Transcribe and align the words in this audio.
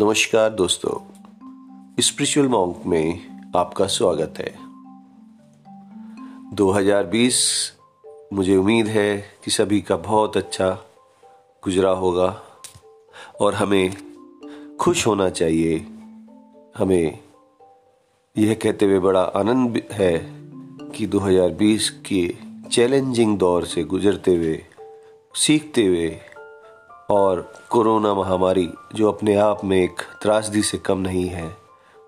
नमस्कार 0.00 0.50
दोस्तों। 0.50 1.12
Spiritual 2.00 2.48
monk 2.48 2.82
में 2.86 3.26
आपका 3.56 3.86
स्वागत 3.86 4.34
है। 4.38 4.54
2020 6.54 7.72
मुझे 8.32 8.56
उम्मीद 8.56 8.86
है 8.86 9.24
कि 9.44 9.50
सभी 9.50 9.80
का 9.80 9.96
बहुत 9.96 10.36
अच्छा 10.36 10.70
गुजरा 11.64 11.90
होगा 11.90 12.42
और 13.40 13.54
हमें 13.54 13.96
खुश 14.80 15.06
होना 15.06 15.30
चाहिए। 15.30 15.78
हमें 16.78 17.18
यह 18.38 18.54
कहते 18.54 18.86
हुए 18.86 18.98
बड़ा 18.98 19.22
आनंद 19.22 19.82
है 19.92 20.18
कि 20.90 21.06
2020 21.06 21.90
के 21.90 22.34
चैलेंजिंग 22.72 23.38
दौर 23.38 23.66
से 23.66 23.84
गुजरते 23.84 24.36
हुए, 24.36 24.64
सीखते 25.34 25.86
हुए 25.86 26.20
और 27.10 27.52
कोरोना 27.70 28.14
महामारी, 28.14 28.70
जो 28.94 29.12
अपने 29.12 29.34
आप 29.34 29.64
में 29.64 29.84
एक 29.84 29.96
त्रासदी 30.22 30.62
से 30.62 30.78
कम 30.78 30.98
नहीं 30.98 31.26
है, 31.26 31.56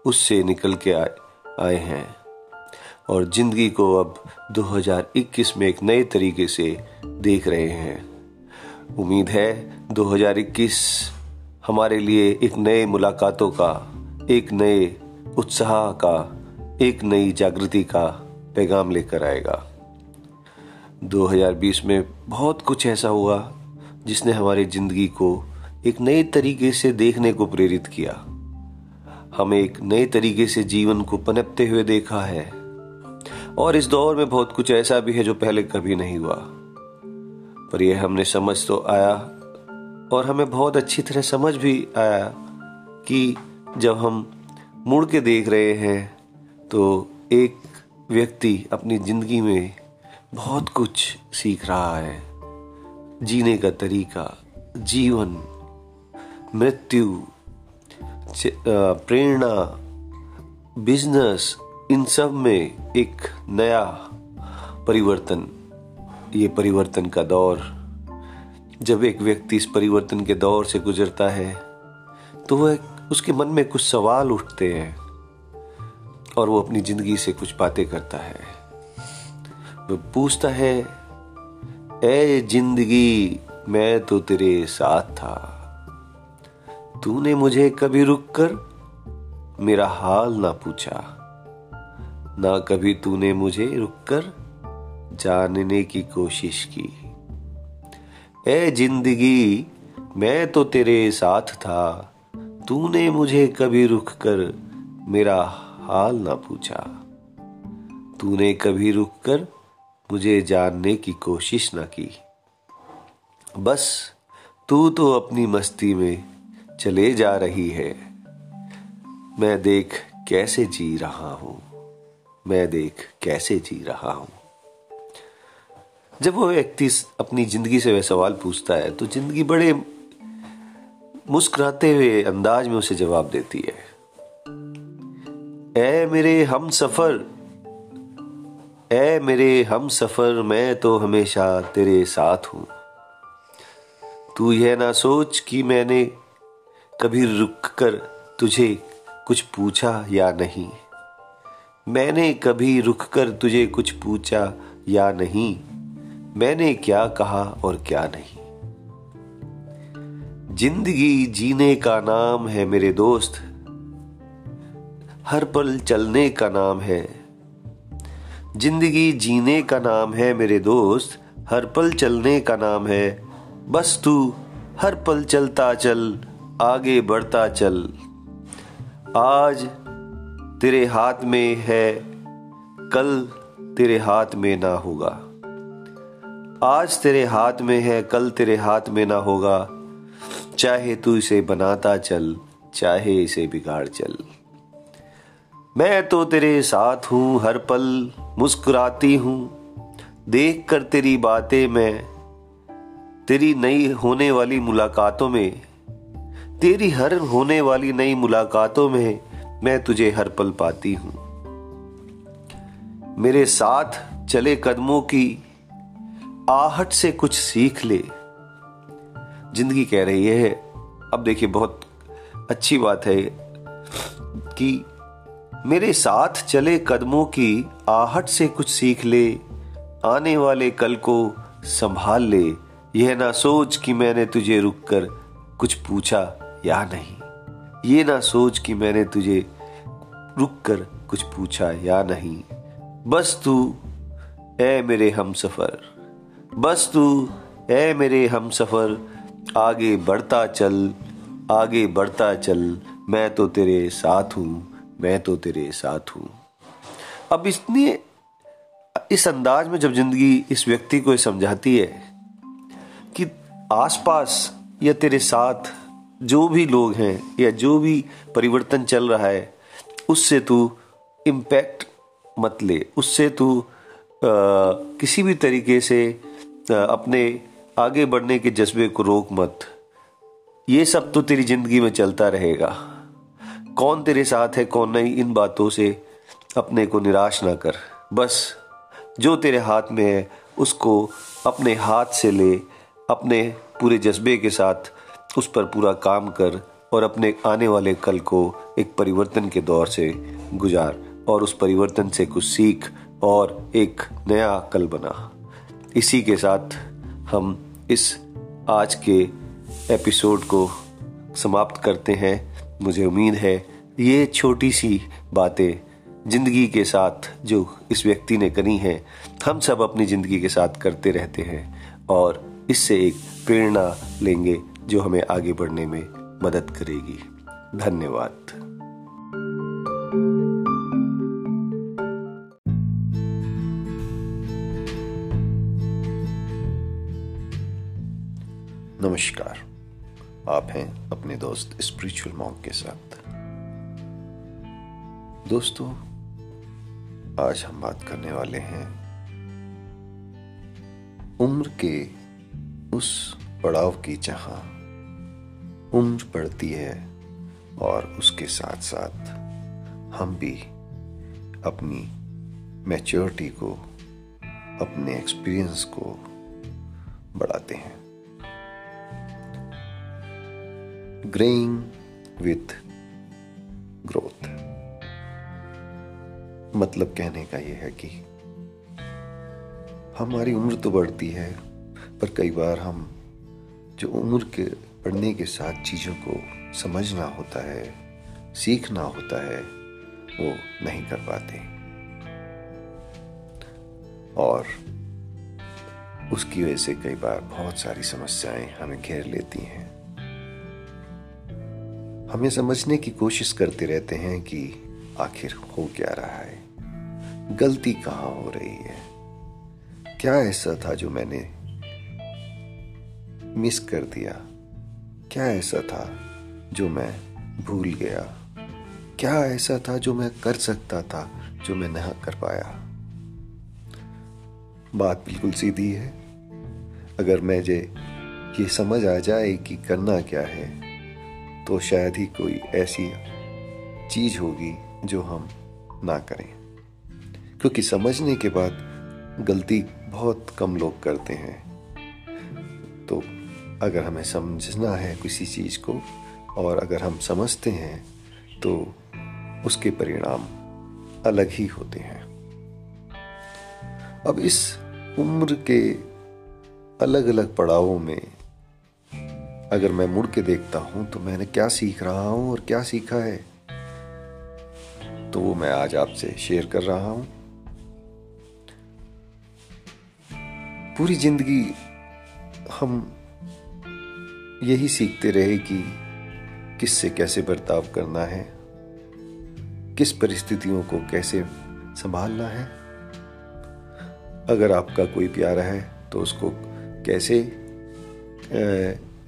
उससे 0.07 0.43
निकल 0.43 0.75
के 0.75 0.93
आए 0.93 1.11
आए 1.61 1.77
हैं। 1.77 2.17
और 3.11 3.25
ज़िंदगी 3.25 3.71
को 3.71 3.97
अब 3.97 4.25
2021 4.53 5.57
में 5.57 5.69
एक 5.69 5.83
नए 5.83 6.03
तरीके 6.05 6.49
से 6.49 6.85
देख 7.05 7.49
रहे 7.49 7.69
हैं। 7.69 8.09
उम्मीद 8.99 9.29
है 9.29 9.73
2021 9.93 11.11
हमारे 11.67 11.99
लिए 11.99 12.39
एक 12.43 12.57
नए 12.57 12.87
मुलाकातों 12.87 13.51
का, 13.51 13.93
एक 14.31 14.53
नए 14.53 14.97
उत्साह 15.39 15.93
का, 15.93 16.37
एक 16.81 17.03
नई 17.03 17.33
जागृति 17.33 17.85
का 17.85 18.07
पैगाम 18.57 18.91
लेकर 18.91 19.25
आएगा। 19.25 19.67
2020 21.05 21.85
में 21.85 22.05
बहुत 22.27 22.63
कुछ 22.63 22.87
ऐसा 22.87 23.09
हुआ 23.09 23.53
जिसने 24.07 24.33
हमारी 24.33 24.65
ज़िंदगी 24.65 25.07
को 25.21 25.29
एक 25.87 26.01
नए 26.01 26.23
तरीके 26.35 26.73
से 26.73 26.93
देखने 26.93 27.33
को 27.33 27.47
प्रेरित 27.47 27.87
किया। 27.87 28.13
हमें 29.37 29.59
एक 29.59 29.81
नए 29.83 30.05
तरीके 30.07 30.47
से 30.47 30.63
जीवन 30.65 31.01
को 31.03 31.17
पनपते 31.19 31.67
हुए 31.69 31.83
देखा 31.85 32.21
है। 32.23 32.45
और 33.59 33.77
इस 33.77 33.87
दौर 33.87 34.17
में 34.17 34.29
बहुत 34.29 34.53
कुछ 34.53 34.71
ऐसा 34.71 35.01
भी 35.01 35.13
है 35.13 35.25
जो 35.25 35.35
पहले 35.35 35.63
कभी 35.63 35.97
नहीं 35.97 36.19
हुआ। 36.19 36.37
पर 37.73 37.83
यह 37.83 38.05
हमने 38.05 38.25
समझ 38.25 38.57
तो 38.67 38.85
आया 38.91 39.13
और 40.13 40.27
हमें 40.29 40.49
बहुत 40.51 40.77
अच्छी 40.77 41.03
तरह 41.03 41.21
समझ 41.23 41.55
भी 41.57 41.77
आया 41.97 42.33
कि 43.09 43.37
जब 43.79 43.99
हम 43.99 44.27
मुड़ 44.87 45.05
के 45.05 45.21
देख 45.21 45.49
रहे 45.49 45.73
हैं 45.75 46.17
तो 46.71 46.85
एक 47.33 47.57
व्यक्ति 48.11 48.55
अपनी 48.73 48.99
ज़िंदगी 48.99 49.41
में 49.41 49.75
बहुत 50.35 50.69
कुछ 50.69 51.17
सीख 51.33 51.67
रहा 51.67 51.97
है। 51.99 52.36
जीने 53.23 53.57
का 53.59 53.71
तरीका, 53.73 54.25
जीवन, 54.77 55.37
मृत्यु 56.55 57.23
प्रेरणा 58.69 59.55
बिज़नेस 60.79 61.57
इन 61.91 62.05
सब 62.05 62.33
में 62.35 62.93
एक 62.97 63.23
नया 63.49 63.85
परिवर्तन, 64.87 65.47
ये 66.35 66.49
परिवर्तन 66.49 67.07
का 67.07 67.23
दौर। 67.23 67.61
जब 68.83 69.05
एक 69.05 69.23
व्यक्ति 69.23 69.57
इस 69.57 69.67
परिवर्तन 69.67 70.21
के 70.21 70.35
दौर 70.35 70.67
से 70.67 70.79
गुजरता 70.79 71.29
है 71.29 71.55
तो 72.49 72.57
वह 72.57 72.79
उसके 73.11 73.33
मन 73.33 73.49
में 73.49 73.65
कुछ 73.65 73.83
सवाल 73.83 74.33
उठते 74.33 74.73
हैं 74.75 74.95
और 76.37 76.49
वो 76.49 76.61
अपनी 76.61 76.81
ज़िंदगी 76.81 77.17
से 77.17 77.33
कुछ 77.33 77.55
बातें 77.57 77.85
करता 77.89 78.19
है। 78.19 78.41
वो 79.91 79.97
पूछता 80.15 80.49
है 80.49 81.06
ए 82.07 82.41
ज़िंदगी, 82.41 83.41
मैं 83.69 84.01
तो 84.01 84.19
तेरे 84.21 84.67
साथ 84.67 85.03
था। 85.03 85.35
तूने 87.05 87.35
मुझे 87.35 87.71
कभी 87.71 88.05
रुक 88.05 88.27
कर 88.41 88.53
मेरा 89.61 89.87
हाल 89.87 90.35
ना 90.35 90.51
पूछा। 90.51 91.17
ना 92.39 92.59
कभी 92.59 92.95
तूने 92.95 93.33
मुझे 93.33 93.67
रुककर 93.77 94.33
जानने 95.21 95.85
की 95.85 96.03
कोशिश 96.03 96.65
की। 96.65 97.13
ए 98.49 98.71
ज़िंदगी, 98.71 99.67
मैं 100.17 100.53
तो 100.53 100.65
तेरे 100.65 101.11
साथ 101.11 101.43
था। 101.43 102.13
तूने 102.69 103.11
मुझे 103.11 103.47
कभी 103.47 103.87
रुक 103.87 104.09
कर 104.09 104.59
मेरा 105.09 105.43
हाल 105.83 106.17
ना 106.17 106.35
पूछा। 106.35 107.03
तूने 108.21 108.55
कभी 108.55 108.91
रुक 108.91 109.13
कर 109.25 109.56
मुझे 110.13 110.41
जानने 110.43 110.95
की 110.97 111.13
कोशिश 111.13 111.71
न 111.75 111.83
की। 111.85 112.09
बस, 113.59 114.13
तू 114.69 114.91
तो 114.91 115.13
अपनी 115.13 115.47
मस्ती 115.47 115.95
में 115.95 116.25
चले 116.81 117.13
जा 117.15 117.37
रही 117.37 117.69
है। 117.71 117.91
मैं 119.41 119.63
देख 119.63 119.95
कैसे 120.29 120.65
जी 120.67 120.97
रहा 120.97 121.33
हूँ। 121.33 121.61
मैं 122.47 122.71
देख 122.71 123.07
कैसे 123.23 123.59
जी 123.59 123.83
रहा 123.85 124.13
हूँ। 124.13 124.29
जब 126.23 126.35
वो 126.35 126.49
व्यक्ति 126.49 126.89
अपनी 127.21 127.45
ज़िंदगी 127.45 127.81
से 127.81 127.93
वह 127.93 128.01
सवाल 128.01 128.33
पूछता 128.33 128.75
है 128.75 128.91
तो 128.91 129.07
ज़िंदगी 129.07 129.43
बड़े 129.43 129.73
मुस्कुराते 131.31 131.95
हुए 131.95 132.23
अंदाज 132.23 132.69
में 132.69 132.77
उसे 132.77 132.95
जवाब 132.95 133.31
देती 133.31 133.65
है। 133.67 133.75
ए 135.79 136.07
मेरे 136.07 136.43
हम 136.45 136.71
सफ़र 136.71 137.25
ए 138.93 139.21
मेरे 139.21 139.63
हम 139.63 139.89
सफ़र 139.89 140.43
मैं 140.43 140.81
तो 140.81 140.99
हमेशा 140.99 141.61
तेरे 141.61 142.05
साथ 142.05 142.37
हूँ। 142.37 142.67
तू 144.37 144.53
यह 144.53 144.77
ना 144.77 144.93
सोच 144.93 145.41
कि 145.41 145.63
मैंने 145.63 146.05
कभी 147.01 147.39
रुक 147.39 147.67
कर 147.79 147.91
तुझे 148.41 148.79
कुछ 149.27 149.41
पूछा 149.41 150.07
या 150.11 150.33
नहीं। 150.33 150.69
मैंने 151.89 152.35
कभी 152.35 152.81
रुक 152.81 153.03
कर 153.03 153.31
तुझे 153.31 153.67
कुछ 153.67 153.91
पूछा 153.91 154.53
या 154.89 155.13
नहीं। 155.13 155.57
मैंने 156.37 156.75
क्या 156.75 157.07
कहा 157.07 157.43
और 157.65 157.77
क्या 157.77 158.11
नहीं। 158.17 158.39
ज़िंदगी 160.57 161.27
जीने 161.27 161.75
का 161.77 162.01
नाम 162.01 162.49
है 162.49 162.65
मेरे 162.65 162.93
दोस्त। 162.93 163.33
हर 165.27 165.45
पल 165.45 165.79
चलने 165.79 166.31
का 166.31 166.49
नाम 166.49 166.81
है 166.81 167.16
ज़िंदगी 168.57 169.13
जीने 169.13 169.63
का 169.63 169.79
नाम 169.79 170.15
है 170.15 170.35
मेरे 170.35 170.59
दोस्त, 170.59 171.19
हर 171.51 171.67
पल 171.67 171.93
चलने 171.93 172.41
का 172.41 172.57
नाम 172.57 172.87
है। 172.87 173.27
बस 173.69 174.01
तू, 174.05 174.35
हर 174.81 174.95
पल 174.95 175.25
चलता 175.25 175.75
चल, 175.75 176.21
आगे 176.63 177.01
बढ़ता 177.01 177.49
चल। 177.49 177.93
आज 179.17 179.65
तेरे 180.61 180.87
हाथ 180.87 181.15
में 181.25 181.57
है, 181.57 181.93
कल 182.93 183.29
तेरे 183.77 183.99
हाथ 183.99 184.27
में 184.35 184.57
ना 184.57 184.73
होगा। 184.73 185.13
आज 186.67 186.99
तेरे 187.03 187.25
हाथ 187.25 187.63
में 187.63 187.81
है, 187.81 188.03
कल 188.03 188.31
तेरे 188.31 188.57
हाथ 188.57 188.89
में 188.89 189.07
ना 189.07 189.17
होगा। 189.17 189.69
चाहे 190.59 190.97
तू 190.97 191.17
इसे 191.17 191.41
बनाता 191.41 191.97
चल, 191.97 192.37
चाहे 192.75 193.23
इसे 193.23 193.47
बिगाड़ 193.47 193.87
चल। 193.89 194.17
मैं 195.77 196.09
तो 196.09 196.25
तेरे 196.25 196.63
साथ 196.63 197.07
हूँ 197.13 197.41
हर 197.41 197.59
पल, 197.59 198.13
मुस्कुराती 198.39 199.15
हूँ। 199.17 199.39
देख 200.29 200.65
कर 200.69 200.83
तेरी 200.83 201.17
बातें 201.17 201.67
मैं, 201.69 202.05
तेरी 203.29 203.55
नई 203.55 203.91
होने 203.93 204.31
वाली 204.31 204.61
मुलाकातों 204.61 205.29
में, 205.29 205.61
तेरी 206.61 206.91
हर 206.91 207.15
होने 207.15 207.61
वाली 207.61 207.93
नई 207.93 208.15
मुलाकातों 208.15 208.89
में 208.91 209.21
मैं 209.65 209.83
तुझे 209.85 210.11
हर 210.11 210.29
पल 210.29 210.51
पाती 210.51 210.95
हूँ। 210.95 211.13
मेरे 213.19 213.45
साथ 213.47 214.03
चले 214.27 214.57
कदमों 214.57 215.01
की 215.03 215.27
आहट 216.51 216.93
से 216.93 217.13
कुछ 217.13 217.35
सीख 217.35 217.85
ले। 217.85 218.03
ज़िंदगी 219.55 219.85
कह 219.85 220.05
रही 220.05 220.27
है, 220.27 220.51
अब 221.15 221.23
देखिए 221.25 221.49
बहुत 221.49 221.81
अच्छी 222.51 222.79
बात 222.79 223.07
है 223.07 223.23
कि 224.51 224.85
मेरे 225.67 225.93
साथ 225.93 226.29
चले 226.29 226.79
कदमों 226.79 227.25
की 227.25 227.67
आहट 227.89 228.29
से 228.29 228.47
कुछ 228.49 228.69
सीख 228.69 229.05
ले, 229.05 229.39
आने 230.05 230.37
वाले 230.37 230.71
कल 230.71 230.95
को 230.97 231.35
संभाल 231.65 232.23
ले। 232.23 232.43
यह 232.97 233.17
ना 233.17 233.33
सोच 233.33 233.77
कि 233.77 233.93
मैंने 233.93 234.27
तुझे 234.27 234.61
रुक 234.61 234.75
कर 234.89 235.07
कुछ 235.59 235.75
पूछा 235.75 236.21
या 236.67 236.85
नहीं। 236.85 237.91
ये 237.91 238.05
ना 238.05 238.21
सोच 238.21 238.59
कि 238.59 238.75
मैंने 238.75 239.05
तुझे 239.05 239.47
रुक 240.39 240.61
कर 240.65 240.77
कुछ 241.11 241.23
पूछा 241.23 241.71
या 241.71 242.03
नहीं। 242.03 242.43
बस 243.07 243.41
तू, 243.45 243.75
ए 244.61 244.83
मेरे 244.83 245.11
हम 245.11 245.33
सफ़र 245.33 245.79
बस 246.59 246.91
तू, 246.93 247.29
ए 247.71 247.95
मेरे 247.95 248.27
हम 248.27 248.51
सफ़र 248.51 248.97
आगे 249.57 249.97
बढ़ता 249.97 250.47
चल, 250.47 250.95
आगे 251.51 251.87
बढ़ता 251.87 252.35
चल, 252.35 252.79
मैं 253.09 253.35
तो 253.35 253.49
तेरे 253.49 253.89
साथ 253.91 254.37
हूँ। 254.37 254.76
मैं 255.01 255.19
तो 255.21 255.37
तेरे 255.37 255.71
साथ 255.73 256.11
हूँ। 256.17 256.29
अब 257.33 257.47
इसने 257.47 257.99
इस 259.13 259.27
अंदाज 259.29 259.69
में 259.69 259.79
जब 259.79 259.93
ज़िंदगी 259.93 260.45
इस 260.51 260.67
व्यक्ति 260.69 261.01
को 261.01 261.17
समझाती 261.17 261.77
है 261.79 261.87
कि 263.17 263.27
आसपास 263.73 264.53
या 264.83 264.93
तेरे 264.93 265.19
साथ 265.19 265.73
जो 266.23 266.47
भी 266.49 266.65
लोग 266.67 266.95
हैं 266.95 267.37
या 267.41 267.51
जो 267.53 267.79
भी 267.79 268.05
परिवर्तन 268.35 268.85
चल 268.85 269.09
रहा 269.09 269.27
है 269.27 269.55
उससे 270.09 270.41
तू 270.41 270.71
इम्पैक्ट 271.27 271.87
मत 272.39 272.63
ले। 272.63 272.85
उससे 272.97 273.29
तू 273.31 273.65
किसी 274.25 275.23
भी 275.23 275.35
तरीके 275.37 275.81
से 275.81 275.99
आ, 276.73 276.75
अपने 276.75 277.41
आगे 277.79 278.05
बढ़ने 278.07 278.39
के 278.39 278.51
जज्बे 278.51 278.89
को 278.89 279.03
रोक 279.03 279.29
मत। 279.33 279.59
ये 280.69 280.85
सब 280.85 281.13
तो 281.13 281.23
तेरी 281.23 281.43
ज़िंदगी 281.45 281.81
में 281.81 281.91
चलता 281.91 282.29
रहेगा। 282.29 282.69
कौन 283.77 284.03
तेरे 284.03 284.25
साथ 284.25 284.49
है, 284.57 284.65
कौन 284.65 284.91
नहीं, 284.91 285.17
इन 285.17 285.33
बातों 285.33 285.71
से 285.71 286.07
अपने 286.57 286.87
को 286.87 287.01
निराश 287.01 287.45
ना 287.45 287.55
कर। 287.55 287.77
बस, 288.13 288.57
जो 289.21 289.37
तेरे 289.37 289.59
हाथ 289.59 289.83
में 289.93 290.05
है, 290.05 290.31
उसको 290.59 291.11
अपने 291.47 291.75
हाथ 291.75 292.07
से 292.07 292.31
ले, 292.31 292.57
अपने 293.11 293.55
पूरे 293.81 293.99
जज्बे 293.99 294.37
के 294.37 294.51
साथ 294.51 294.75
उस 295.39 295.47
पर 295.47 295.65
पूरा 295.65 295.93
काम 295.93 296.29
कर 296.29 296.69
और 296.93 297.03
अपने 297.03 297.35
आने 297.47 297.69
वाले 297.69 297.95
कल 297.95 298.19
को 298.19 298.55
एक 298.79 298.95
परिवर्तन 298.99 299.49
के 299.49 299.61
दौर 299.61 299.87
से 299.87 300.37
गुजार 300.55 300.97
और 301.29 301.43
उस 301.43 301.53
परिवर्तन 301.53 302.09
से 302.09 302.27
कुछ 302.27 302.45
सीख 302.45 302.93
और 303.23 303.71
एक 303.75 304.01
नया 304.29 304.71
कल 304.73 304.87
बना। 304.87 305.33
इसी 305.97 306.23
के 306.23 306.37
साथ 306.37 306.75
हम 307.31 307.67
इस 307.91 308.21
आज 308.71 308.95
के 308.95 309.29
एपिसोड 309.95 310.41
को 310.41 310.71
समाप्त 311.37 311.83
करते 311.83 312.13
हैं। 312.13 312.56
मुझे 312.83 313.05
उम्मीद 313.05 313.35
है 313.35 313.57
ये 314.01 314.27
छोटी 314.27 314.71
सी 314.73 315.01
बातें 315.33 316.31
ज़िंदगी 316.31 316.67
के 316.69 316.85
साथ 316.85 317.31
जो 317.45 317.59
इस 317.91 318.05
व्यक्ति 318.07 318.37
ने 318.37 318.51
करी 318.51 318.77
हैं, 318.77 319.01
हम 319.45 319.61
सब 319.61 319.81
अपनी 319.81 320.07
ज़िंदगी 320.07 320.41
के 320.41 320.49
साथ 320.49 320.81
करते 320.81 321.11
रहते 321.11 321.43
हैं 321.43 321.63
और 322.09 322.43
इससे 322.71 322.97
एक 323.07 323.15
प्रेरणा 323.47 323.87
लेंगे 324.23 324.57
जो 324.87 325.01
हमें 325.01 325.23
आगे 325.31 325.53
बढ़ने 325.53 325.87
में 325.87 326.03
मदद 326.43 326.71
करेगी। 326.71 327.19
धन्यवाद। 327.79 328.53
नमस्कार। 339.03 339.66
आप 340.49 340.67
हैं 340.71 341.11
अपने 341.11 341.37
दोस्त 341.37 341.83
स्पिरिचुअल 341.83 342.37
मॉन्क 342.37 342.61
के 342.65 342.71
साथ। 342.71 343.17
दोस्तों, 345.49 345.89
आज 347.49 347.65
हम 347.65 347.81
बात 347.81 348.03
करने 348.03 348.33
वाले 348.33 348.59
हैं 348.59 348.87
उम्र 351.39 351.71
के 351.85 352.11
उस 352.97 353.37
पड़ाव 353.63 353.91
की 353.91 354.17
जहाँ 354.17 354.61
उम्र 355.95 356.25
बढ़ती 356.35 356.71
है 356.71 357.09
और 357.79 358.07
उसके 358.19 358.47
साथ 358.47 358.81
साथ 358.83 359.29
हम 360.21 360.37
भी 360.37 360.55
अपनी 361.65 362.09
मैच्योरिटी 362.89 363.49
को, 363.49 363.73
अपने 364.81 365.17
एक्सपीरियंस 365.17 365.85
को 365.85 366.19
बढ़ाते 367.37 367.75
हैं। 367.75 367.96
ग्रेइंग 371.27 371.85
विथ 372.43 372.75
ग्रोथ 374.07 374.47
मतलब 376.77 377.15
कहने 377.19 377.45
का 377.45 377.59
यह 377.59 377.75
है 377.75 377.91
कि 377.91 378.09
हमारी 380.19 380.55
उम्र 380.55 380.75
तो 380.75 380.91
बढ़ती 380.91 381.31
है, 381.31 381.53
पर 382.19 382.29
कई 382.37 382.51
बार 382.51 382.79
हम 382.79 383.11
जो 383.99 384.09
उम्र 384.09 384.45
के, 384.45 384.63
बढ़ने 385.05 385.35
के 385.35 385.45
साथ 385.45 385.83
चीज़ों 385.83 386.15
को 386.15 386.41
समझना 386.79 387.25
होता 387.25 387.71
है, 387.71 387.95
सीखना 388.55 389.01
होता 389.01 389.47
है, 389.47 389.61
वो 390.41 390.55
नहीं 390.85 391.07
कर 391.07 391.17
पाते। 391.17 391.59
और 394.37 394.67
उसकी 396.33 396.65
वजह 396.65 396.77
से 396.77 396.95
कई 396.95 397.15
बार 397.15 397.41
बहुत 397.41 397.79
सारी 397.79 398.03
समस्याएँ 398.03 398.71
हमें 398.81 399.03
घेर 399.03 399.25
लेती 399.25 399.59
हैं। 399.59 399.96
हम 402.33 402.45
ये 402.45 402.51
समझने 402.51 402.97
की 402.97 403.11
कोशिश 403.11 403.53
करते 403.53 403.87
रहते 403.87 404.17
हैं 404.17 404.41
कि 404.41 404.83
आखिर 405.21 405.53
हो 405.53 405.91
क्या 405.97 406.09
रहा 406.09 406.37
है? 406.37 406.59
गलती 407.57 407.93
कहाँ 407.93 408.31
हो 408.31 408.53
रही 408.57 408.69
है? 408.69 408.97
क्या 410.21 410.35
ऐसा 410.35 410.75
था 410.75 410.95
जो 410.95 411.11
मैंने 411.11 411.51
मिस 413.61 413.79
कर 413.79 414.03
दिया? 414.03 414.33
क्या 415.31 415.47
ऐसा 415.47 415.81
था 415.81 416.31
जो 416.73 416.89
मैं 416.89 417.21
भूल 417.65 417.95
गया? 417.95 418.37
क्या 419.19 419.45
ऐसा 419.45 419.79
था 419.79 419.99
जो 419.99 420.15
मैं 420.15 420.31
कर 420.43 420.53
सकता 420.53 421.03
था 421.03 421.31
जो 421.67 421.75
मैं 421.75 421.89
नहीं 421.89 422.13
कर 422.25 422.35
पाया? 422.35 422.83
बात 424.95 425.17
बिल्कुल 425.27 425.53
सीधी 425.53 425.93
है। 425.93 426.09
अगर 427.21 427.41
मुझे 427.41 427.95
ये 428.61 428.69
समझ 428.69 429.07
आ 429.07 429.19
जाए 429.19 429.53
कि 429.53 429.77
करना 429.77 430.21
क्या 430.21 430.43
है 430.43 430.86
तो 431.67 431.81
शायद 431.81 432.17
ही 432.17 432.27
कोई 432.27 432.53
ऐसी 432.53 433.13
चीज़ 434.11 434.39
होगी 434.39 434.79
जो 435.05 435.23
हम 435.23 435.49
ना 436.05 436.19
करें। 436.19 436.55
क्योंकि 437.61 437.83
समझने 437.83 438.37
के 438.37 438.49
बाद 438.49 438.73
गलती 439.49 439.83
बहुत 440.09 440.47
कम 440.59 440.77
लोग 440.77 441.03
करते 441.03 441.35
हैं। 441.35 441.67
तो 443.07 443.19
अगर 443.83 444.05
हमें 444.05 444.23
समझना 444.23 444.91
है 444.91 445.17
किसी 445.17 445.47
चीज़ 445.47 445.79
को 445.79 446.03
और 446.57 446.79
अगर 446.79 447.03
हम 447.03 447.19
समझते 447.19 447.71
हैं 447.71 448.07
तो 448.61 448.95
उसके 449.67 449.91
परिणाम 449.91 450.41
अलग 451.27 451.49
ही 451.51 451.67
होते 451.67 452.01
हैं। 452.01 452.23
अब 454.27 454.39
इस 454.39 454.79
उम्र 455.19 455.55
के 455.55 455.93
अलग 457.05 457.27
अलग 457.27 457.57
पड़ावों 457.57 457.99
में 457.99 458.36
अगर 459.73 459.93
मैं 459.93 460.07
मुड़ 460.07 460.27
के 460.27 460.43
देखता 460.43 460.79
हूँ 460.79 461.05
तो 461.11 461.21
मैंने 461.21 461.45
क्या 461.47 461.67
सीख 461.69 462.03
रहा 462.03 462.29
हूँ 462.29 462.51
और 462.51 462.61
क्या 462.61 462.83
सीखा 462.83 463.17
है? 463.17 463.37
तो 465.33 465.41
वो 465.41 465.55
मैं 465.55 465.71
आज 465.71 465.95
आपसे 465.95 466.35
शेयर 466.39 466.67
कर 466.67 466.83
रहा 466.83 467.11
हूँ। 467.11 467.27
पूरी 470.99 471.15
ज़िंदगी 471.15 471.63
हम 472.73 472.95
यही 474.63 474.89
सीखते 474.89 475.31
रहे 475.31 475.59
कि 475.59 475.83
किससे 476.81 477.11
कैसे 477.11 477.43
बर्ताव 477.43 477.87
करना 477.95 478.25
है, 478.25 478.47
किस 479.99 480.13
परिस्थितियों 480.13 480.83
को 480.83 480.99
कैसे 481.11 481.45
संभालना 481.97 482.49
है। 482.49 482.65
अगर 484.49 484.73
आपका 484.73 485.05
कोई 485.05 485.29
प्यारा 485.29 485.63
है 485.63 485.81
तो 486.13 486.21
उसको 486.21 486.51
कैसे 487.07 487.41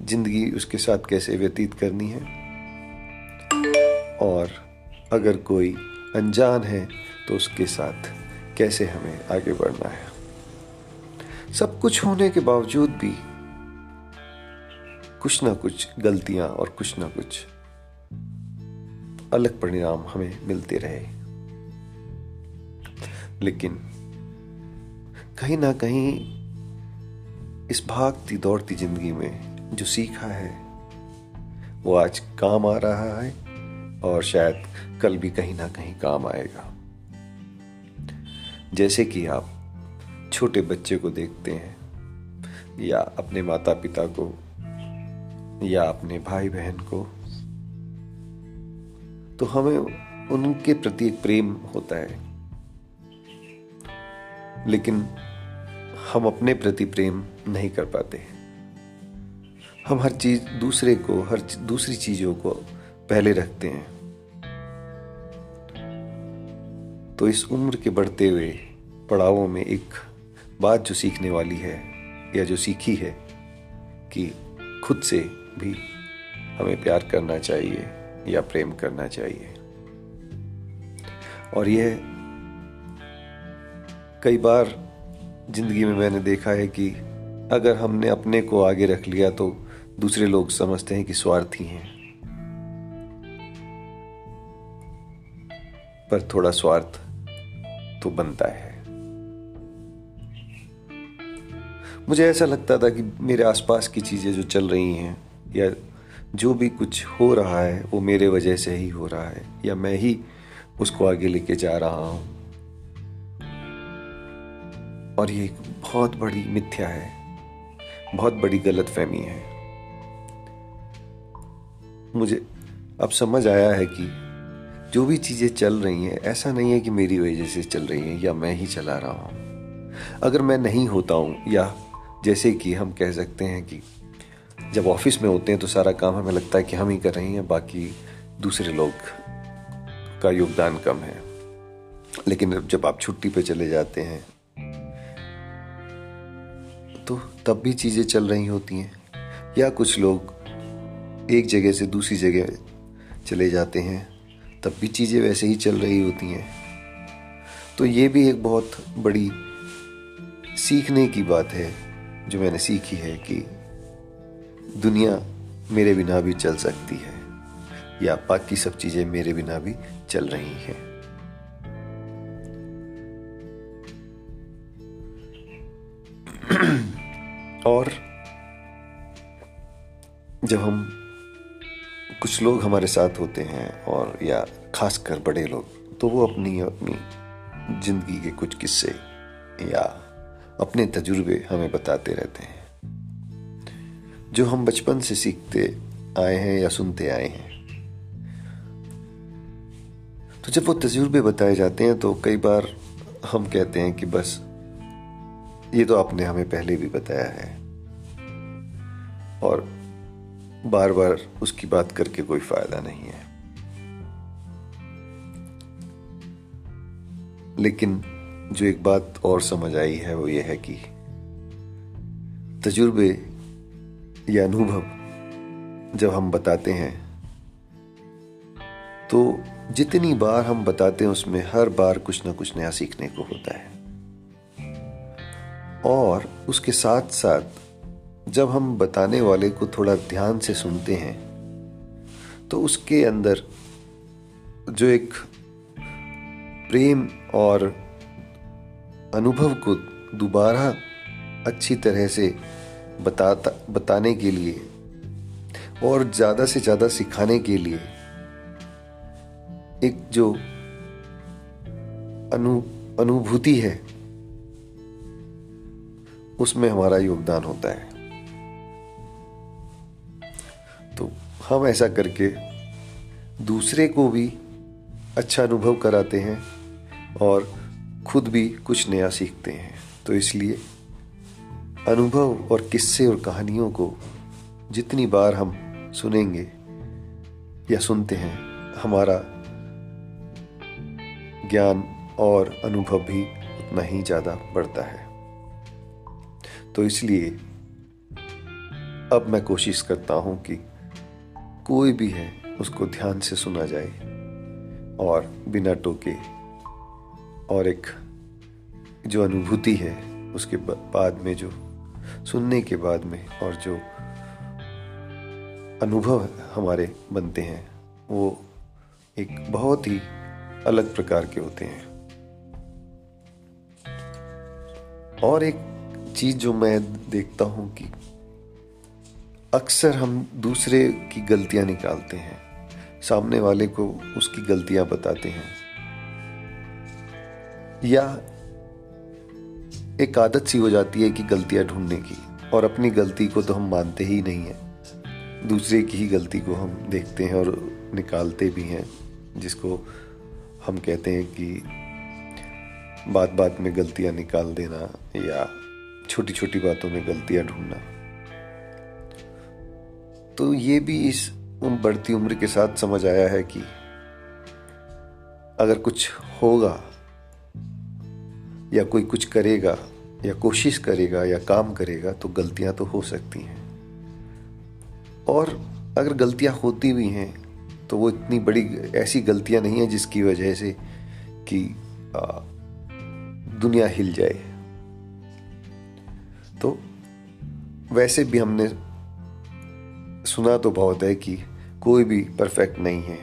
ज़िंदगी 0.01 0.51
उसके 0.51 0.77
साथ 0.77 0.97
कैसे 1.09 1.37
व्यतीत 1.37 1.73
करनी 1.73 2.09
है? 2.09 2.19
और 4.21 4.49
अगर 5.13 5.37
कोई 5.37 5.75
अनजान 6.15 6.63
है 6.63 6.85
तो 7.27 7.35
उसके 7.35 7.65
साथ 7.65 8.11
कैसे 8.57 8.85
हमें 8.85 9.25
आगे 9.31 9.53
बढ़ना 9.53 9.89
है? 9.89 10.07
सब 11.53 11.79
कुछ 11.79 12.05
होने 12.05 12.29
के 12.29 12.39
बावजूद 12.39 12.89
भी 12.89 13.13
कुछ 15.21 15.43
ना 15.43 15.53
कुछ 15.53 15.87
गलतियाँ 15.99 16.47
और 16.47 16.69
कुछ 16.69 16.99
ना 16.99 17.07
कुछ 17.07 17.45
अलग 19.33 19.59
परिणाम 19.61 20.03
हमें 20.07 20.47
मिलते 20.47 20.77
रहे। 20.77 20.99
लेकिन 23.41 23.75
कहीं 25.39 25.57
ना 25.57 25.73
कहीं 25.73 26.39
इस 27.69 27.83
भागती 27.87 28.37
दौड़ती 28.37 28.75
ज़िंदगी 28.75 29.11
में 29.11 29.48
जो 29.73 29.85
सीखा 29.85 30.27
है, 30.27 30.65
वो 31.83 31.95
आज 31.95 32.19
काम 32.19 32.65
आ 32.65 32.77
रहा 32.77 33.21
है 33.21 33.33
और 34.01 34.23
शायद 34.23 34.63
कल 35.01 35.17
भी 35.17 35.29
कहीं 35.29 35.55
ना 35.55 35.67
कहीं 35.67 35.95
काम 35.95 36.27
आएगा। 36.27 36.73
जैसे 38.73 39.05
कि 39.05 39.25
आप 39.25 39.49
छोटे 40.33 40.61
बच्चे 40.61 40.97
को 40.97 41.09
देखते 41.09 41.51
हैं, 41.51 41.77
या 42.79 42.99
अपने 42.99 43.41
माता 43.41 43.73
पिता 43.73 44.05
को, 44.05 44.39
या 45.67 45.83
अपने 45.83 46.19
भाई 46.19 46.49
बहन 46.49 46.77
को 46.77 47.03
तो 49.37 49.45
हमें 49.45 49.77
उनके 50.27 50.73
प्रति 50.73 51.07
एक 51.07 51.21
प्रेम 51.21 51.53
होता 51.53 51.95
है। 51.95 52.29
लेकिन 54.67 54.95
हम 56.13 56.25
अपने 56.25 56.53
प्रति 56.53 56.85
प्रेम 56.85 57.23
नहीं 57.47 57.69
कर 57.69 57.85
पाते 57.85 58.38
हम 59.89 59.99
हर 59.99 60.11
चीज़ 60.11 60.41
दूसरे 60.59 60.95
को, 60.95 61.21
हर 61.21 61.41
दूसरी 61.41 61.95
चीज़ों 61.95 62.33
को 62.33 62.49
पहले 63.09 63.31
रखते 63.31 63.67
हैं। 63.67 63.85
तो 67.15 67.27
इस 67.27 67.45
उम्र 67.51 67.75
के 67.75 67.89
बढ़ते 67.89 68.27
हुए 68.27 68.49
पड़ावों 69.09 69.47
में 69.47 69.65
एक 69.65 69.93
बात 70.61 70.81
जो 70.81 70.95
सीखने 70.95 71.29
वाली 71.29 71.55
है, 71.55 71.83
या 72.35 72.43
जो 72.43 72.55
सीखी 72.55 72.95
है, 72.95 73.17
कि 74.13 74.33
खुद 74.83 75.01
से 75.01 75.19
भी 75.59 75.75
हमें 76.59 76.81
प्यार 76.81 77.07
करना 77.11 77.37
चाहिए, 77.37 77.87
या 78.27 78.41
प्रेम 78.41 78.71
करना 78.71 79.07
चाहिए। 79.07 79.53
और 81.53 81.69
यह 81.69 81.99
कई 84.23 84.37
बार 84.37 84.65
ज़िंदगी 85.49 85.85
में 85.85 85.93
मैंने 85.93 86.19
देखा 86.19 86.51
है 86.51 86.67
कि 86.67 86.89
अगर 87.51 87.75
हमने 87.75 88.09
अपने 88.09 88.41
को 88.41 88.63
आगे 88.63 88.85
रख 88.85 89.07
लिया 89.07 89.29
तो 89.29 89.65
दूसरे 89.99 90.25
लोग 90.25 90.49
समझते 90.49 90.95
हैं 90.95 91.05
कि 91.05 91.13
स्वार्थी 91.13 91.63
हैं। 91.63 91.99
पर 96.11 96.29
थोड़ा 96.33 96.51
स्वार्थ 96.51 96.99
तो 98.03 98.09
बनता 98.09 98.47
है। 98.47 98.69
मुझे 102.09 102.25
ऐसा 102.25 102.45
लगता 102.45 102.77
था 102.77 102.89
कि 102.89 103.13
मेरे 103.21 103.43
आसपास 103.43 103.87
की 103.87 104.01
चीज़ें 104.01 104.33
जो 104.33 104.43
चल 104.43 104.69
रही 104.69 104.93
हैं, 104.93 105.17
या 105.55 105.71
जो 106.35 106.53
भी 106.53 106.69
कुछ 106.69 107.05
हो 107.05 107.33
रहा 107.33 107.61
है, 107.61 107.83
वो 107.83 107.99
मेरे 107.99 108.27
वजह 108.27 108.55
से 108.55 108.75
ही 108.75 108.89
हो 108.89 109.07
रहा 109.07 109.29
है, 109.29 109.45
या 109.65 109.75
मैं 109.75 109.93
ही 109.93 110.19
उसको 110.79 111.05
आगे 111.05 111.27
लेके 111.27 111.55
जा 111.55 111.77
रहा 111.77 112.07
हूँ। 112.07 112.21
और 115.15 115.31
ये 115.31 115.45
एक 115.45 115.55
बहुत 115.81 116.15
बड़ी 116.15 116.43
मिथ्या 116.47 116.87
है, 116.87 117.37
बहुत 118.15 118.33
बड़ी 118.33 118.59
गलत 118.59 118.85
फहमी 118.85 119.17
है। 119.17 119.48
मुझे 122.15 122.41
अब 123.01 123.09
समझ 123.09 123.47
आया 123.47 123.71
है 123.71 123.85
कि 123.85 124.09
जो 124.93 125.05
भी 125.05 125.17
चीज़ें 125.17 125.47
चल 125.49 125.73
रही 125.75 126.05
हैं, 126.05 126.17
ऐसा 126.19 126.51
नहीं 126.51 126.71
है 126.71 126.79
कि 126.79 126.89
मेरी 126.89 127.19
वजह 127.19 127.45
से 127.45 127.63
चल 127.63 127.83
रही 127.83 128.01
हैं 128.01 128.21
या 128.21 128.33
मैं 128.33 128.53
ही 128.53 128.67
चला 128.67 128.97
रहा 128.97 129.11
हूँ। 129.11 129.93
अगर 130.23 130.41
मैं 130.41 130.57
नहीं 130.57 130.87
होता 130.87 131.13
हूँ, 131.13 131.35
या 131.47 131.73
जैसे 132.25 132.51
कि 132.51 132.73
हम 132.73 132.91
कह 132.91 133.11
सकते 133.11 133.45
हैं 133.45 133.63
कि 133.63 133.81
जब 134.73 134.87
ऑफ़िस 134.87 135.21
में 135.21 135.29
होते 135.29 135.51
हैं 135.51 135.61
तो 135.61 135.67
सारा 135.67 135.91
काम 135.91 136.15
हमें 136.15 136.31
लगता 136.31 136.57
है 136.57 136.63
कि 136.63 136.75
हम 136.75 136.89
ही 136.89 136.97
कर 136.97 137.13
रहे 137.13 137.27
हैं, 137.27 137.47
बाकी 137.47 137.91
दूसरे 138.41 138.73
लोग 138.73 138.91
का 140.21 140.31
योगदान 140.31 140.77
कम 140.77 140.97
है। 140.97 141.17
लेकिन 142.27 142.59
जब 142.61 142.85
आप 142.85 142.99
छुट्टी 143.01 143.29
पे 143.29 143.41
चले 143.41 143.67
जाते 143.69 144.01
हैं 144.01 144.21
तो 147.05 147.19
तब 147.45 147.61
भी 147.63 147.73
चीज़ें 147.73 148.03
चल 148.03 148.27
रही 148.27 148.45
होती 148.45 148.79
हैं। 148.79 149.53
या 149.57 149.69
कुछ 149.69 149.97
लोग 149.99 150.33
एक 151.29 151.45
जगह 151.45 151.71
से 151.71 151.85
दूसरी 151.85 152.17
जगह 152.17 152.47
चले 153.27 153.49
जाते 153.49 153.79
हैं, 153.79 154.09
तब 154.63 154.75
भी 154.81 154.87
चीज़ें 154.87 155.21
वैसे 155.21 155.47
ही 155.47 155.55
चल 155.55 155.75
रही 155.75 156.01
होती 156.01 156.25
हैं। 156.25 156.47
तो 157.77 157.85
ये 157.85 158.07
भी 158.07 158.29
एक 158.29 158.43
बहुत 158.43 158.71
बड़ी 158.97 159.31
सीखने 160.57 161.07
की 161.07 161.23
बात 161.23 161.49
है, 161.51 161.73
जो 162.29 162.39
मैंने 162.39 162.57
सीखी 162.57 162.95
है 162.95 163.17
कि 163.17 163.35
दुनिया 164.81 165.23
मेरे 165.71 165.93
बिना 165.93 166.21
भी 166.21 166.33
चल 166.33 166.55
सकती 166.55 166.95
है, 166.95 167.13
या 168.03 168.15
बाकी 168.15 168.55
सब 168.55 168.77
चीज़ें 168.77 169.05
मेरे 169.05 169.33
बिना 169.33 169.59
भी 169.59 169.75
चल 170.09 170.27
रही 170.27 170.53
हैं। 170.53 170.89
और 177.65 177.91
जब 180.45 180.61
हम 180.61 180.98
कुछ 182.29 182.41
लोग 182.43 182.61
हमारे 182.63 182.87
साथ 182.87 183.19
होते 183.19 183.41
हैं 183.41 183.83
और, 183.83 184.17
या 184.23 184.45
खासकर 184.75 185.19
बड़े 185.19 185.43
लोग 185.43 185.97
तो 185.99 186.07
वो 186.09 186.25
अपनी 186.27 186.59
अपनी 186.59 186.93
ज़िंदगी 187.81 188.19
के 188.21 188.29
कुछ 188.31 188.55
किस्से 188.55 188.91
या 189.71 189.81
अपने 190.61 190.85
तजुर्बे 190.85 191.37
हमें 191.49 191.71
बताते 191.71 192.13
रहते 192.13 192.43
हैं। 192.43 192.57
जो 194.33 194.45
हम 194.45 194.65
बचपन 194.65 194.99
से 194.99 195.15
सीखते 195.15 195.63
आए 196.19 196.35
हैं 196.35 196.59
या 196.59 196.69
सुनते 196.69 197.09
आए 197.09 197.27
हैं। 197.27 197.49
तो 200.45 200.51
जब 200.51 200.65
वो 200.65 200.73
तजुर्बे 200.73 201.21
बताए 201.21 201.55
जाते 201.55 201.83
हैं 201.83 201.97
तो 201.99 202.13
कई 202.23 202.37
बार 202.37 202.67
हम 203.31 203.45
कहते 203.45 203.79
हैं 203.79 203.93
कि 203.93 204.05
बस, 204.05 204.39
ये 205.73 205.85
तो 205.85 205.95
आपने 205.95 206.23
हमें 206.23 206.49
पहले 206.49 206.75
भी 206.75 206.87
बताया 206.89 207.27
है। 207.31 207.51
और 209.43 209.78
बार 210.65 210.91
बार 210.93 211.17
उसकी 211.41 211.67
बात 211.67 211.91
करके 211.91 212.21
कोई 212.21 212.39
फ़ायदा 212.39 212.79
नहीं 212.81 213.01
है। 213.01 213.27
लेकिन 217.59 218.01
जो 218.53 218.65
एक 218.65 218.83
बात 218.83 219.13
और 219.25 219.41
समझ 219.41 219.75
आई 219.75 219.95
है 219.95 220.15
वो 220.15 220.27
ये 220.27 220.41
है 220.41 220.57
कि 220.57 220.73
तजुर्बे 222.63 223.09
या 224.29 224.43
अनुभव 224.45 224.83
जब 225.97 226.13
हम 226.13 226.31
बताते 226.31 226.71
हैं 226.71 227.09
तो 229.11 229.39
जितनी 229.71 230.13
बार 230.13 230.45
हम 230.45 230.65
बताते 230.65 231.05
हैं 231.05 231.11
उसमें 231.11 231.51
हर 231.53 231.69
बार 231.69 231.97
कुछ 231.99 232.25
ना 232.25 232.31
कुछ 232.31 232.57
नया 232.57 232.69
सीखने 232.69 233.07
को 233.07 233.23
होता 233.23 233.57
है। 233.57 233.67
और 235.85 236.29
उसके 236.49 236.71
साथ 236.71 237.01
साथ 237.01 237.41
जब 238.29 238.49
हम 238.49 238.77
बताने 238.77 239.21
वाले 239.21 239.49
को 239.49 239.67
थोड़ा 239.67 239.95
ध्यान 239.95 240.39
से 240.39 240.53
सुनते 240.53 240.95
हैं 240.95 241.15
तो 242.49 242.61
उसके 242.61 243.03
अंदर 243.05 243.41
जो 244.69 244.85
एक 244.85 245.13
प्रेम 246.69 247.07
और 247.33 247.63
अनुभव 249.13 249.53
को 249.53 249.75
दोबारा 250.17 250.73
अच्छी 251.47 251.75
तरह 251.75 252.07
से 252.07 252.35
बताता, 253.01 253.51
बताने 253.69 254.13
के 254.15 254.31
लिए 254.31 254.61
और 255.83 256.03
ज़्यादा 256.11 256.45
से 256.45 256.59
ज़्यादा 256.59 256.87
सिखाने 256.87 257.39
के 257.39 257.57
लिए 257.57 257.79
एक 259.83 259.97
जो 260.11 260.31
अनु, 262.33 262.61
अनुभूति 262.99 263.55
है, 263.59 263.79
उसमें 266.39 266.69
हमारा 266.69 266.97
योगदान 266.97 267.43
होता 267.43 267.69
है। 267.69 267.88
हम 271.49 271.65
ऐसा 271.67 271.87
करके 271.87 272.27
दूसरे 273.45 273.87
को 273.87 274.07
भी 274.09 274.27
अच्छा 275.17 275.43
अनुभव 275.43 275.75
कराते 275.75 276.19
हैं 276.19 276.37
और 277.21 277.47
खुद 278.07 278.27
भी 278.27 278.49
कुछ 278.49 278.89
नया 278.89 279.09
सीखते 279.09 279.51
हैं। 279.51 279.73
तो 280.05 280.13
इसलिए 280.13 280.57
अनुभव 281.87 282.47
और 282.51 282.67
किस्से 282.71 283.07
और 283.07 283.19
कहानियों 283.19 283.71
को 283.71 283.91
जितनी 284.71 285.07
बार 285.07 285.35
हम 285.35 285.57
सुनेंगे 285.95 286.47
या 287.71 287.79
सुनते 287.79 288.15
हैं, 288.15 288.37
हमारा 288.83 289.21
ज्ञान 291.49 291.83
और 292.19 292.55
अनुभव 292.65 292.99
भी 292.99 293.23
उतना 293.23 293.81
ही 293.81 294.01
ज़्यादा 294.03 294.35
बढ़ता 294.55 294.81
है। 294.81 295.07
तो 296.73 296.83
इसलिए 296.83 297.29
अब 299.13 299.25
मैं 299.29 299.43
कोशिश 299.43 299.81
करता 299.81 300.13
हूँ 300.13 300.41
कि 300.41 300.65
कोई 301.69 301.93
भी 301.93 302.09
है, 302.09 302.31
उसको 302.59 302.85
ध्यान 302.85 303.19
से 303.19 303.35
सुना 303.35 303.65
जाए। 303.65 303.87
और 304.99 305.45
बिना 305.47 305.73
टोके। 305.73 306.13
और 307.55 307.67
एक 307.67 307.87
जो 309.07 309.23
अनुभूति 309.23 309.75
है, 309.75 310.23
उसके 310.31 310.57
बाद 310.57 311.21
में 311.23 311.35
जो, 311.35 311.51
सुनने 312.25 312.61
के 312.61 312.75
बाद 312.75 313.03
में 313.03 313.27
और 313.27 313.55
जो 313.55 313.75
अनुभव 315.85 316.29
हमारे 316.53 316.95
बनते 317.13 317.41
हैं, 317.41 317.67
वो 318.09 318.41
एक 319.17 319.51
बहुत 319.51 319.87
ही 319.87 319.99
अलग 320.67 320.95
प्रकार 320.95 321.25
के 321.25 321.39
होते 321.39 321.65
हैं। 321.65 321.85
और 325.23 325.43
एक 325.43 325.55
चीज़ 326.15 326.37
जो 326.37 326.53
मैं 326.53 327.09
देखता 327.09 327.45
हूँ 327.45 327.75
कि 327.75 327.85
अक्सर 329.53 329.95
हम 329.95 330.29
दूसरे 330.35 330.87
की 330.87 331.21
गलतियाँ 331.21 331.65
निकालते 331.65 332.17
हैं। 332.17 332.41
सामने 333.01 333.39
वाले 333.39 333.67
को 333.67 334.01
उसकी 334.17 334.41
गलतियाँ 334.41 334.85
बताते 334.85 335.29
हैं। 335.29 335.43
या 337.85 338.19
एक 340.01 340.19
आदत 340.19 340.47
सी 340.47 340.57
हो 340.57 340.69
जाती 340.69 341.01
है 341.01 341.09
कि 341.09 341.23
गलतियाँ 341.23 341.65
ढूँढने 341.65 341.95
की, 341.95 342.17
और 342.53 342.63
अपनी 342.63 342.89
गलती 342.89 343.27
को 343.27 343.41
तो 343.41 343.53
हम 343.53 343.69
मानते 343.69 344.03
ही 344.03 344.21
नहीं 344.21 344.45
है। 344.45 345.47
दूसरे 345.47 345.81
की 345.81 345.97
ही 345.97 346.07
गलती 346.07 346.39
को 346.39 346.53
हम 346.53 346.87
देखते 346.89 347.23
हैं 347.23 347.33
और 347.33 347.79
निकालते 347.93 348.49
भी 348.49 348.63
हैं, 348.63 348.89
जिसको 349.37 349.87
हम 350.65 350.77
कहते 350.77 351.11
हैं 351.11 351.25
कि 351.25 351.63
बात 353.07 353.29
बात 353.29 353.57
में 353.59 353.77
गलतियाँ 353.77 354.13
निकाल 354.13 354.53
देना 354.53 354.93
या 355.15 355.49
छोटी 356.09 356.33
छोटी 356.33 356.59
बातों 356.59 356.89
में 356.89 357.07
गलतियाँ 357.07 357.45
ढूंढना। 357.45 357.98
तो 360.39 360.53
ये 360.53 360.79
भी 360.79 360.97
इस 361.09 361.29
बढ़ती 361.63 362.13
उम्र 362.13 362.33
के 362.33 362.47
साथ 362.47 362.75
समझ 362.75 363.05
आया 363.05 363.27
है 363.29 363.43
कि 363.43 363.59
अगर 365.59 365.77
कुछ 365.77 366.09
होगा, 366.41 366.81
या 368.73 368.83
कोई 368.83 369.01
कुछ 369.01 369.25
करेगा, 369.25 369.77
या 370.25 370.33
कोशिश 370.33 370.77
करेगा, 370.77 371.23
या 371.23 371.37
काम 371.37 371.73
करेगा 371.73 372.11
तो 372.11 372.29
गलतियाँ 372.29 372.73
तो 372.73 372.85
हो 372.85 373.01
सकती 373.01 373.39
हैं। 373.39 373.57
और 375.25 375.49
अगर 375.97 376.13
गलतियाँ 376.13 376.53
होती 376.53 376.93
भी 376.93 377.07
हैं 377.07 377.33
तो 377.87 377.97
वो 377.97 378.09
इतनी 378.09 378.39
बड़ी 378.39 378.65
ऐसी 378.95 379.21
गलतियाँ 379.21 379.61
नहीं 379.61 379.79
है 379.79 379.87
जिसकी 379.87 380.23
वजह 380.23 380.53
से 380.53 380.75
कि 381.47 381.75
दुनिया 383.61 383.87
हिल 383.87 384.13
जाए। 384.13 384.39
तो 386.61 386.79
वैसे 387.91 388.23
भी 388.23 388.37
हमने 388.37 388.88
सुना 390.29 390.57
तो 390.57 390.71
बहुत 390.71 391.03
है 391.03 391.15
कि 391.15 391.37
कोई 391.81 392.03
भी 392.03 392.21
परफेक्ट 392.21 392.79
नहीं 392.79 393.03
है। 393.03 393.17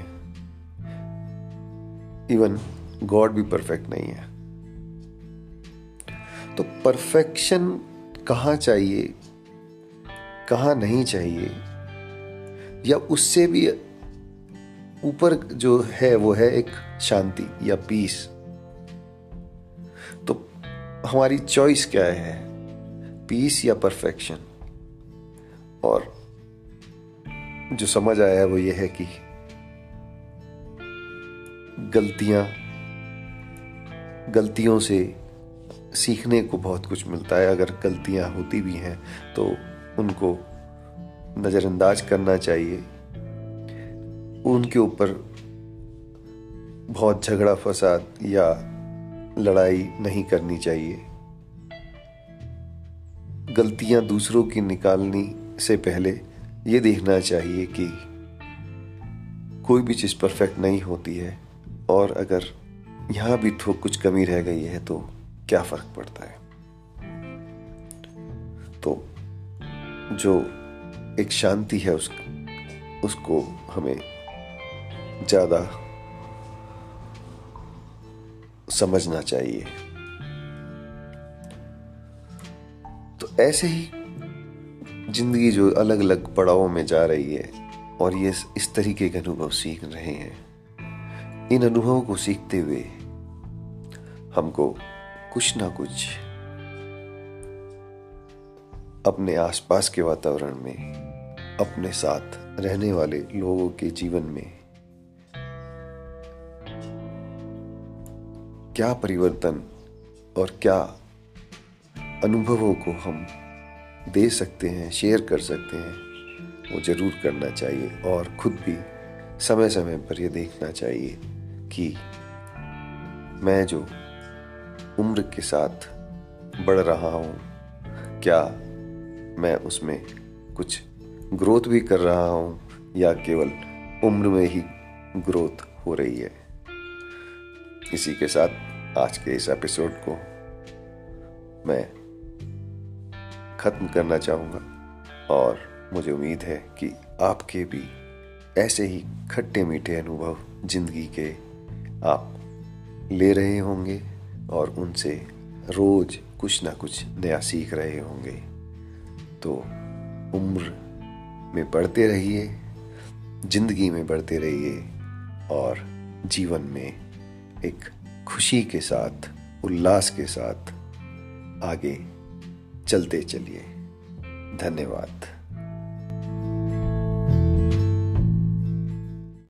इवन 2.31 2.61
गॉड 3.03 3.33
भी 3.33 3.43
परफेक्ट 3.43 3.89
नहीं 3.89 4.05
है। 4.05 4.25
तो 6.57 6.63
परफेक्शन 6.63 7.81
कहाँ 8.29 8.57
चाहिए? 8.57 9.15
कहाँ 10.49 10.75
नहीं 10.75 11.05
चाहिए? 11.05 11.51
या 12.87 12.97
उससे 12.97 13.47
भी 13.47 13.71
ऊपर 15.05 15.35
जो 15.53 15.87
है, 15.91 16.17
वो 16.17 16.33
है 16.33 16.51
एक 16.53 16.67
शांति 17.01 17.71
या 17.71 17.77
पीस 17.77 18.27
तो 20.27 20.49
हमारी 21.07 21.39
चॉइस 21.39 21.87
क्या 21.87 22.05
है? 22.05 22.47
पीस 23.27 23.65
या 23.65 23.75
परफेक्शन 23.75 24.39
और 25.85 26.16
जो 27.73 27.87
समझ 27.87 28.21
आया 28.21 28.39
है 28.39 28.45
वो 28.47 28.59
ये 28.59 28.73
है 28.73 28.89
कि 28.89 29.05
गलतियाँ, 31.95 32.47
गलतियों 34.33 34.79
से 34.79 35.17
सीखने 35.95 36.43
को 36.43 36.59
बहुत 36.59 36.87
कुछ 36.87 37.07
मिलता 37.07 37.37
है। 37.37 37.47
अगर 37.47 37.71
गलतियाँ 37.85 38.35
होती 38.35 38.61
भी 38.61 38.75
हैं 38.75 38.99
तो 39.35 39.47
उनको 39.99 40.39
नज़रअंदाज 41.39 42.01
करना 42.01 42.37
चाहिए। 42.37 42.77
उनके 44.45 44.79
ऊपर 44.79 45.13
बहुत 46.91 47.25
झगड़ा, 47.25 47.55
फसाद 47.55 48.05
या 48.23 48.49
लड़ाई 49.39 49.89
नहीं 50.01 50.25
करनी 50.25 50.59
चाहिए। 50.59 51.03
गलतियाँ 53.55 54.07
दूसरों 54.07 54.45
की 54.45 54.61
निकालनी 54.61 55.35
से 55.61 55.77
पहले 55.77 56.21
ये 56.67 56.81
देखना 56.81 57.21
चाहिए 57.21 57.67
कि 57.67 57.87
कोई 59.67 59.83
भी 59.83 59.95
चीज़ 59.95 60.21
परफेक्ट 60.23 60.59
नहीं 60.59 60.81
होती 60.83 61.17
है 61.17 61.39
और 61.91 62.13
अगर 62.13 62.45
यहाँ 63.13 63.39
भी 63.39 63.51
तो 63.51 63.73
कुछ 63.73 63.97
कमी 63.97 64.25
रह 64.25 64.43
गई 64.43 64.63
है 64.63 64.85
तो 64.85 65.11
क्या 65.49 65.63
फ़र्क 65.63 65.85
पड़ता 65.97 66.25
है? 66.25 66.39
तो 68.81 69.09
जो 70.13 70.41
एक 71.23 71.29
शांति 71.31 71.79
है 71.79 71.95
उस 71.95 72.11
उसको 73.05 73.67
हमें 73.71 74.01
ज़्यादा 75.29 75.71
समझना 78.71 79.21
चाहिए। 79.21 79.65
तो 83.21 83.43
ऐसे 83.43 83.67
ही 83.67 83.96
ज़िंदगी 85.11 85.51
जो 85.51 85.71
अलग 85.71 86.01
अलग 86.01 86.35
पड़ावों 86.35 86.69
में 86.69 86.87
जा 86.87 87.05
रही 87.05 87.35
है 87.35 87.51
और 88.01 88.15
ये 88.15 88.33
इस 88.57 88.75
तरीके 88.75 89.09
के 89.09 89.19
अनुभव 89.19 89.49
सीख 89.49 89.85
रहे 89.85 90.13
हैं। 90.13 91.49
इन 91.49 91.63
अनुभवों 91.63 92.01
को 92.01 92.17
सीखते 92.17 92.59
हुए 92.59 92.85
हमको 94.37 94.77
कुछ 95.33 95.57
ना 95.57 95.69
कुछ 95.69 96.07
अपने 99.07 99.35
आसपास 99.35 99.89
के 99.89 100.03
वातावरण 100.03 100.55
में, 100.55 100.95
अपने 101.61 101.93
साथ 101.93 102.39
रहने 102.61 102.93
वाले 102.93 103.19
लोगों 103.19 103.69
के 103.69 103.91
जीवन 103.91 104.23
में 104.23 104.53
क्या 108.77 108.93
परिवर्तन 108.93 109.63
और 110.39 110.59
क्या 110.63 110.79
अनुभवों 112.25 112.75
को 112.75 112.91
हम 112.91 113.27
दे 114.09 114.29
सकते 114.31 114.69
हैं 114.69 114.91
शेयर 114.91 115.21
कर 115.21 115.41
सकते 115.41 115.77
हैं, 115.77 115.95
वो 116.75 116.81
ज़रूर 116.81 117.13
करना 117.23 117.51
चाहिए 117.51 118.03
और 118.05 118.37
खुद 118.41 118.53
भी 118.53 118.77
समय 119.45 119.69
समय 119.69 119.97
पर 119.97 120.21
यह 120.21 120.29
देखना 120.29 120.71
चाहिए 120.71 121.19
कि 121.73 121.97
मैं 123.45 123.67
जो 123.67 123.87
उम्र 124.99 125.23
के 125.23 125.43
साथ 125.43 125.89
बढ़ 126.67 126.81
रहा 126.81 127.09
हूँ, 127.09 127.41
क्या 128.21 128.43
मैं 129.43 129.57
उसमें 129.57 130.07
कुछ 130.57 130.83
ग्रोथ 131.35 131.61
भी 131.61 131.81
कर 131.81 132.01
रहा 132.01 132.27
हूँ 132.27 132.61
या 132.97 133.13
केवल 133.13 133.51
उम्र 134.05 134.29
में 134.29 134.49
ही 134.49 134.63
ग्रोथ 135.17 135.87
हो 135.87 135.95
रही 135.95 136.17
है? 136.17 136.33
इसी 137.95 138.15
के 138.15 138.29
साथ 138.29 138.49
आज 138.99 139.19
के 139.19 139.31
इस 139.31 139.49
एपिसोड 139.49 139.91
को 140.09 140.13
मैं 141.69 141.96
ख़त्म 143.61 143.87
करना 143.87 144.19
चाहूँगा। 144.19 144.61
और 145.35 145.59
मुझे 145.93 146.13
उम्मीद 146.13 146.43
है 146.43 146.57
कि 146.79 146.93
आपके 147.23 147.65
भी 147.65 147.83
ऐसे 148.59 148.87
ही 148.87 149.05
खट्टे 149.31 149.65
मीठे 149.65 149.97
अनुभव 149.97 150.37
ज़िंदगी 150.65 151.07
के 151.19 151.31
आप 152.09 152.33
ले 153.13 153.33
रहे 153.33 153.59
होंगे 153.59 154.01
और 154.51 154.71
उनसे 154.79 155.11
रोज 155.71 156.19
कुछ 156.41 156.63
ना 156.65 156.71
कुछ 156.71 157.05
नया 157.19 157.39
सीख 157.41 157.75
रहे 157.75 157.99
होंगे। 158.01 158.33
तो 159.43 159.55
उम्र 160.39 160.73
में 161.55 161.71
बढ़ते 161.71 162.07
रहिए, 162.07 162.47
ज़िंदगी 163.47 163.91
में 163.91 164.07
बढ़ते 164.07 164.39
रहिए 164.39 164.77
और 165.51 165.79
जीवन 166.27 166.63
में 166.65 167.63
एक 167.65 167.85
खुशी 168.29 168.63
के 168.63 168.81
साथ, 168.81 169.31
उल्लास 169.65 170.11
के 170.11 170.27
साथ 170.27 170.73
आगे 171.65 171.95
चलते 172.89 173.23
चलिए। 173.23 173.61
धन्यवाद। 174.57 175.36